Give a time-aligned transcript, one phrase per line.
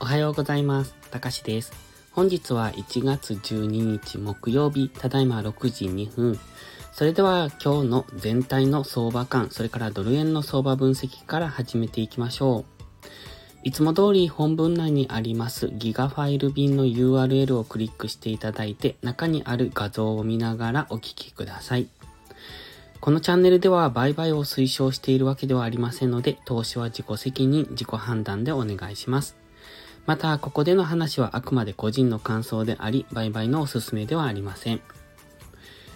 [0.00, 0.94] おはようございます。
[1.10, 1.72] たかしです。
[2.12, 6.38] 本日は1月12日木曜日、ただいま6時2分。
[6.92, 12.76] それでは今日の全体の相場感、それからドル円の相場分析から始めていきましょう。
[13.64, 21.88] いつも通り本文内にありますギガファイル便の URL をクリックしていただいて中にある画像を見ながらお聞きください。
[23.00, 29.36] このチャンネルでは売買を推奨しているわけではありませんので投資は自己責任、自己判断でお願いします。
[30.06, 34.80] また、ここでの話はあくまで個人の感想であり、売買のおすすめではありません。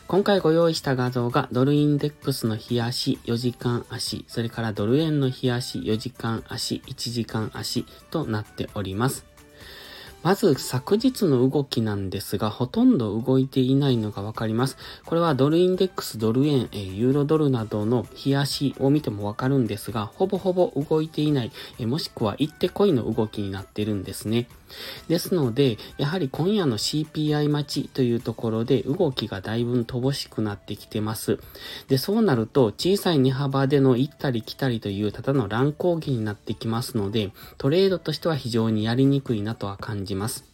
[0.09, 9.30] 今回ご用意した画像がドルインデックスの日足、4時間足、それからドル円の日足、4時間足、1時間足となっております。
[10.23, 14.77] まず昨日の動きなんですが、ほとんど動いていないのがわかります。
[15.07, 21.53] これはドルインデックス、ドル円、ユーロドルなどの冷やしを見てもわかるんですが、ほぼほぼ動いていない、
[21.87, 24.47] もしくは行ってこいの動きになってるんですね。
[25.09, 31.41] ですので、やはり今夜の CPI 待ちというところで動きがだいぶ乏しくなってきてます。
[31.89, 40.51] で、そうなると小さい値幅での行ったり来たりというただの乱高下になってきますので、トレードとしては非常にやりにくいなとは感じますます。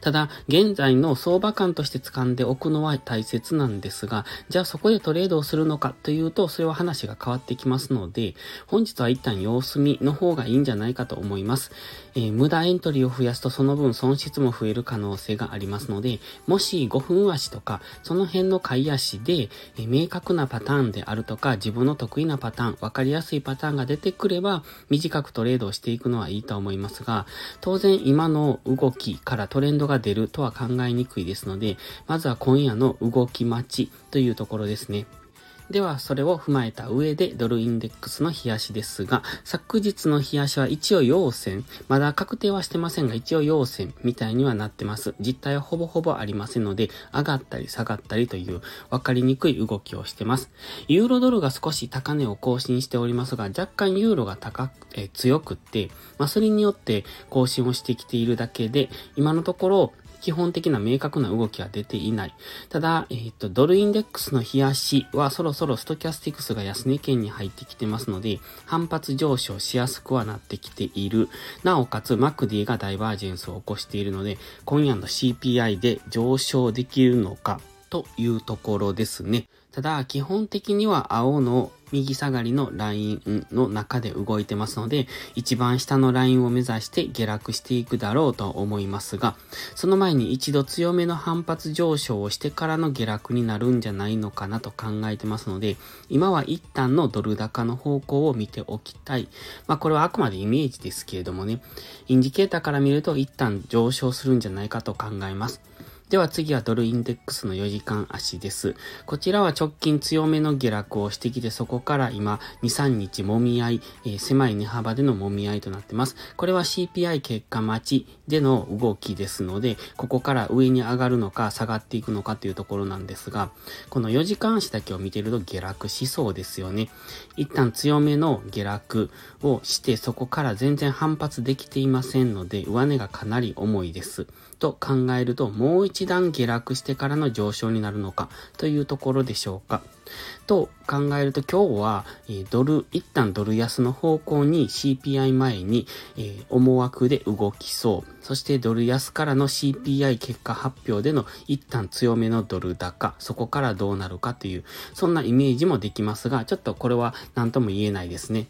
[0.00, 8.34] ただ、現在の相場感として掴んでおくのは大切なんですが、じゃあそこでトレードをするのかというと、それは話が変わってきますので、
[8.66, 11.72] 本日は一旦様子見の方がいいんじゃないかと思います。
[12.14, 27.26] えー、無駄エントリーを増やすとその分損失も増える可能性がありますので、もし5分足とか、その辺の買い足で、えー、明確なパターンであるとか、自分の得意なパターン、わかりやすいパターンが出てくれば、短くトレードをしていくのはいいと思いますが、
[27.60, 35.06] 当然今の動きからトレンドが出るとは考えにくいですので、まずは今夜の動き待ちというところですね。
[35.70, 45.14] では、それを踏まえた上で、ドルインデックスの冷やしですが、昨日の冷やしは一応陽線、まだ確定はしてませんが、一応陽線みたいにはなってます。
[45.20, 50.50] 実態はほぼほぼありませんので、上がったり下がったりという分かりにくい動きをしてます。
[50.86, 59.92] ユーロドルが少し高値を更新しておりますが、若干ユーロが高く、え強くって、まあ、それによって更新をしてきているだけで、今のところ、
[60.24, 62.34] 基本的な明確な動きは出ていない。
[62.70, 71.28] ただ、えっ、ー、と、ドルインデックスの冷やしはそろそろストキャスティクスが安値圏に入ってきてますので、反発上昇しやすくはなってきている。
[71.62, 79.46] なおかつ、マクディがダイバージェンスを起こしているので、今夜の CPI で上昇できるのかというところですね。
[79.72, 85.06] ただ、基本的には青の右下がりのラインの中で動いてますので、
[85.36, 89.36] 一番下のラインを目指して下落していくだろうと思いますが、
[89.76, 95.76] その前に一度強めの反発上昇をしてからの下落になるんじゃないのかなと考えてますので、
[96.08, 99.28] 今は一旦のドル高の方向を見ておきたい。
[99.68, 101.60] まあこれはあくまでイメージですけれどもね、
[102.08, 105.60] インジケーターから見ると一旦上昇するんじゃないかと考えます。
[106.10, 108.76] では次はドルインデックスの4時間足です。
[109.06, 116.14] こちらは直近強めの下落をしてきて、そこから今2、3日もみ合い、えー、狭い値幅でのもみ合いとなってます。
[116.36, 123.50] これは CPI 結果待ちでの動きですので、ここから上に上がるのか下がっていくのかというところなんですが、
[123.88, 126.90] この4時間足だけを見てると下落しそうですよね。
[127.36, 129.10] 一旦強めの下落
[129.42, 134.26] をして、そこから全然反発できていませんので、上値がかなり重いです。
[134.58, 139.82] と考えると、もう一段下落してからの上昇になるのかというところでしょうか。
[140.46, 148.14] と考えると今日は、えドル、一旦ドル安の方向に CPI 前に、え、思惑で動きそう。
[148.20, 153.14] そしてドル安からの CPI 結果発表での一旦強めのドル高。
[153.18, 158.46] そこからどうなるかという、そんなイメージもできますが、ちょっとこれは何とも言えないですね。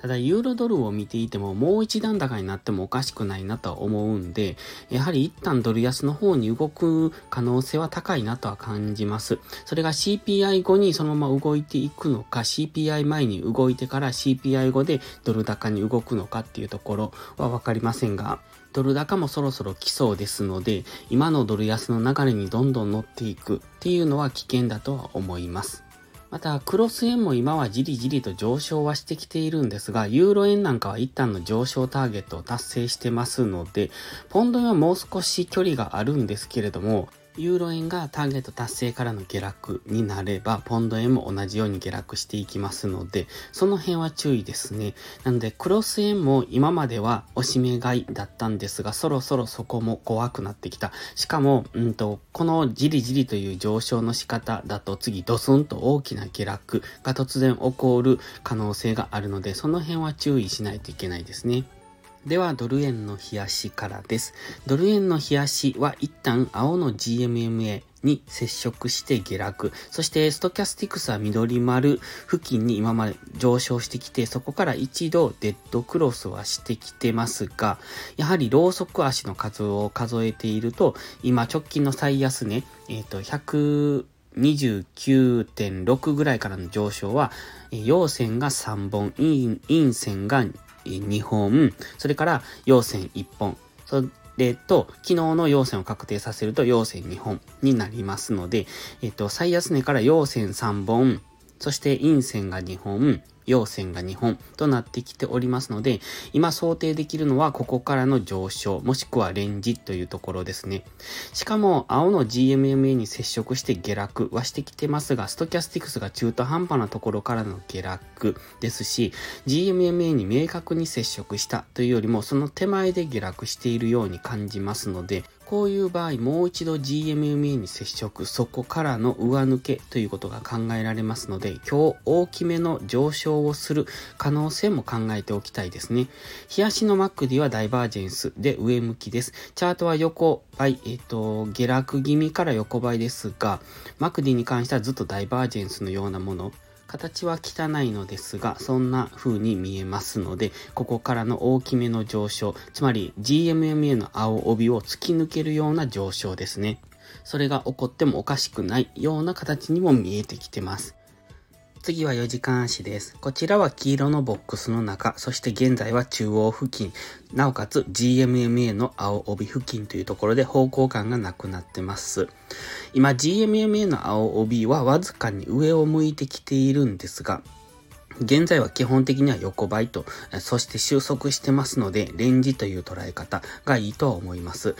[0.00, 4.56] ただ、ユーロドルを見ていても、もう一段高になってもおかしくないなとは思うんで、
[4.88, 9.38] やはり一旦ドル安の方に動く可能性は高いなとは感じます。
[9.66, 18.40] それが CPI 後にそのまま動いていくのか、CPI 前に動いてから CPI 後でドル高に動くのかっていうところはわかりませんが、
[18.72, 25.89] ドル高もそろそろ来そうですので、今のドル安の流れにどんどん乗っていくっていうのは危険だとは思います。
[26.30, 33.90] また、クロス円も今はじりじりと上昇はしてきているんですが、ユーロ円なんかは一旦の上昇ターゲットを達成してますので、
[34.28, 44.94] ポンドにはもう少し距離があるんですけれども、ユーロ円がターゲット達成からの下落になれば、ポンド円も同じように下落していきますので、その辺は注意ですね。
[45.24, 50.92] なので、クロス円も今までは押し目買いだったんですが、そろそろそこも怖くなってきた。
[51.14, 61.64] しかも、うんと、このじりじりという上昇の仕方だと次ドスンと大きな下落が突然起こる可能性があるので、その辺は注意しないといけないですね。
[62.26, 64.34] では、ドル円の冷やしからです。
[64.66, 69.72] ドル円の冷やしは一旦青の GMMA に接触して下落。
[69.90, 77.78] そしてストキャスティクスは緑丸付近に今まで上昇してきて、そこから一度デッドクロスはしてきてますが、
[78.18, 84.04] やはりローソク足の数を数えていると、今直近の最安値、えっ、ー、と、100、
[84.36, 87.32] 29.6ぐらいからの上昇は、
[87.70, 90.44] 陽線が3本、陰線が
[90.84, 93.56] 2本、それから陽線1本、
[93.86, 94.04] そ
[94.36, 98.66] れと、昨日の陽線を確定させると陽線2本になりますので、
[99.02, 101.20] えっと、最安値から陽線3本、
[101.58, 106.00] そして陰線が2本、陽線が2本となってきておりますので、
[106.32, 110.84] 今想定できるのはここからの上昇、もしくはレンジというところですね。
[111.32, 119.12] しかも、青の GMMA に接触して下落はしてきてますが、ストキャスティクスが中途半端なところからの下落ですし、
[119.46, 133.86] GMMA に明確に接触したというよりも、その手前で下落しているように感じますので、こういう場合、もう一度 GMMA に接触、そこからの上抜けということが考えられますので、今日大きめの上昇をする
[134.18, 136.08] 可能性も考えておきたいですね。
[136.48, 139.32] 日足の MACD はダイバージェンスで上向きです。
[139.54, 143.60] チャートは横ばい、えっ、と、下落気味から横ばいですが、
[143.98, 146.52] MACD に関してはずっとダイバージェンスのようなもの、
[146.90, 156.80] 形は汚いのですが、そんな風に見えますので、ここからの大きめの上昇、つまり GMMA の青帯を突き抜けるような上昇ですね。
[157.22, 160.96] それが起こってもおかしくないような形にも見えてきてます。
[161.82, 163.16] 次は4時間足です。
[163.22, 166.92] こちらは黄色のボックスの中、そして現在は中央付近、
[167.32, 172.28] なおかつ GMMA の青帯付近というところで方向感がなくなってます。
[172.92, 177.40] 今 GMMA の青帯はわずかに上を向いてきているんですが、
[178.20, 180.04] 現在は基本的には横ばいと、
[180.38, 184.76] そして収束してますので、レンジという捉え方がいいとは思います。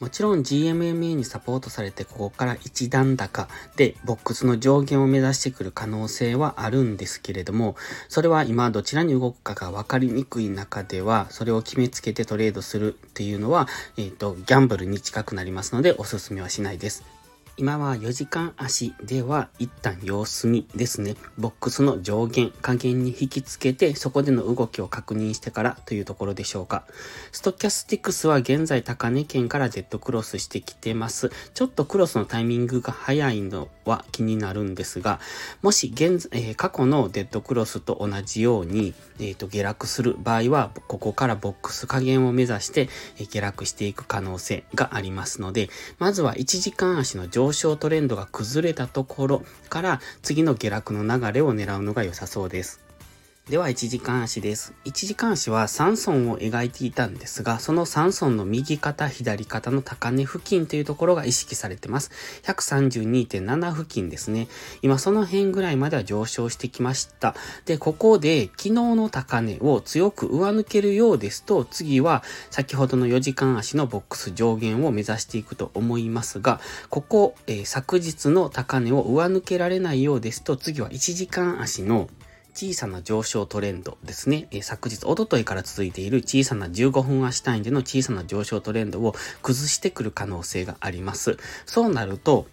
[0.00, 7.76] もちろん GMMA にサポートされてここから一段高でボックスの上限を目指してくる可能性はあるんですけれども、
[8.08, 13.68] それは今どちらに動くかが分かりにくい中では、それを決めつけてトレードするっていうのは、
[13.98, 17.19] えっ、ー、と、ギャンブルに近くなりますのでおすすめはしないです。
[17.60, 21.14] 今は4時間足では一旦様子見ですね。
[21.36, 26.84] ボックスの上限、下限に引きつけて、そこでの動きを確認してからというところでしょうか。
[27.32, 31.30] ストキャスティクスは現在高値圏からデッドクロスしてきてます。
[31.52, 35.20] ちょっとクロスのタイミングが早いのは気になるんですが、
[35.60, 45.68] もし現、えー、過去のデッドクロスと同じように、えっ、ー、と、下落する場合は、ここからボックス加減を目指して、え、下落していく可能性がありますので、
[45.98, 52.89] まずは1時間足の上昇トレンドが崩れたところから次の下落の流れを狙うのが良さそうです。
[53.48, 54.74] では、1時間足です。
[54.84, 62.12] 1時間足は3損を描いていたんですが、その3損の右肩、左肩の高値付近というところが意識されてます。
[62.44, 64.46] 132.7付近ですね。
[64.82, 67.34] 今その辺ぐらいまでは上昇してきました。
[67.64, 82.08] で、ここで昨日の高値を強く上抜けるようですと、次は先ほどの4時間足のボックス上限を目指していくと思いますが、ここ、えー、昨日の高値を上抜けられないようですと、次は1時間足の
[82.54, 84.48] 小さな上昇トレンドですね。
[84.50, 91.38] えー、昨日、おとといから続いている小さな15分足単位での小さな上昇トレンドを崩してくる可能性があります。
[91.66, 92.46] そうなると、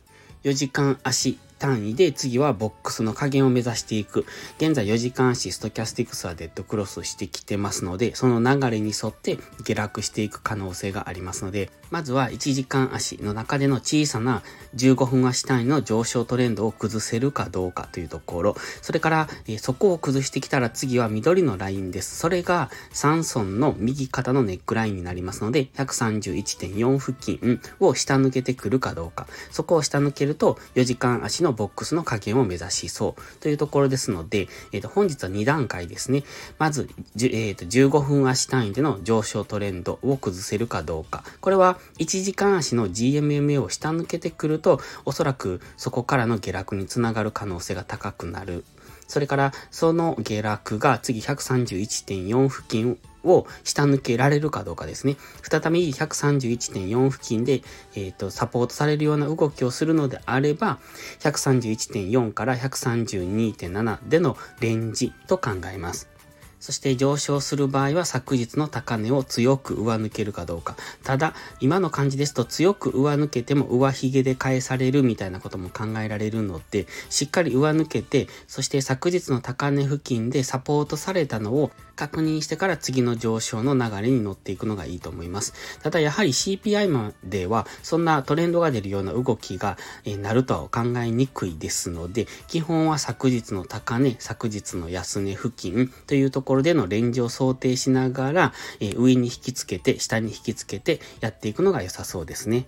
[0.44, 4.26] 4時間足単位で次はボックスの加減を目指していく。
[4.58, 14.44] 現在4時間足ストキャスティクスはデッドクロスしてきてますので、その流れに沿って下落していく可能性がありますので、まずは1時間足の中での小さな
[14.76, 22.18] 15分足単位の上昇トレンドを崩せるかどうかというところ、それから、え、そこを崩してきたら次は緑のラインです。
[22.18, 29.28] それが3損の右肩のネックラインになりますので、131.4付近を下抜けてくるかどうか。
[29.52, 36.24] そこを下抜けると4時間足ののボックスの加減を目指しそうというところですので、えっ、ー、と、本日は2段階ですね。
[36.60, 41.24] まず、えっ、ー、と、15分足単位での上昇トレンドを崩せるかどうか。
[41.42, 48.66] これは1時間足の GMMA を下抜けてくると、おそらくそこからの下落につながる可能性が高くなる。
[49.08, 55.18] それから、その下落が次131.4付近を下抜けられるかどうかですね。
[55.44, 57.62] 再び131.4付近で、
[57.96, 60.80] えっ、ー、と、サポートされるような動きをするのであれば、
[61.20, 66.10] 131.4から132.7でのレンジと考えます。
[66.60, 70.76] そして上昇する場合は昨日の高値を強く上抜けるかどうか。
[71.04, 85.54] ただ、今の感じですと強く上抜けても上髭で返されるみたいなことも考えられるので、しっかり上抜けて、そして昨日の高値付近でサポートされたのを確認してから次の上昇の流れに乗っていくのがいいと思います。
[85.82, 102.68] ただやはり CPI まではそんなトレンドが出るような動きが、えなるとは考えにくいですので、基本は昨日の高値、昨日の安値付近というところでのレンジを想定しながら、え上に引きつけて、下に引きつけてやっていくのが良さそうですね。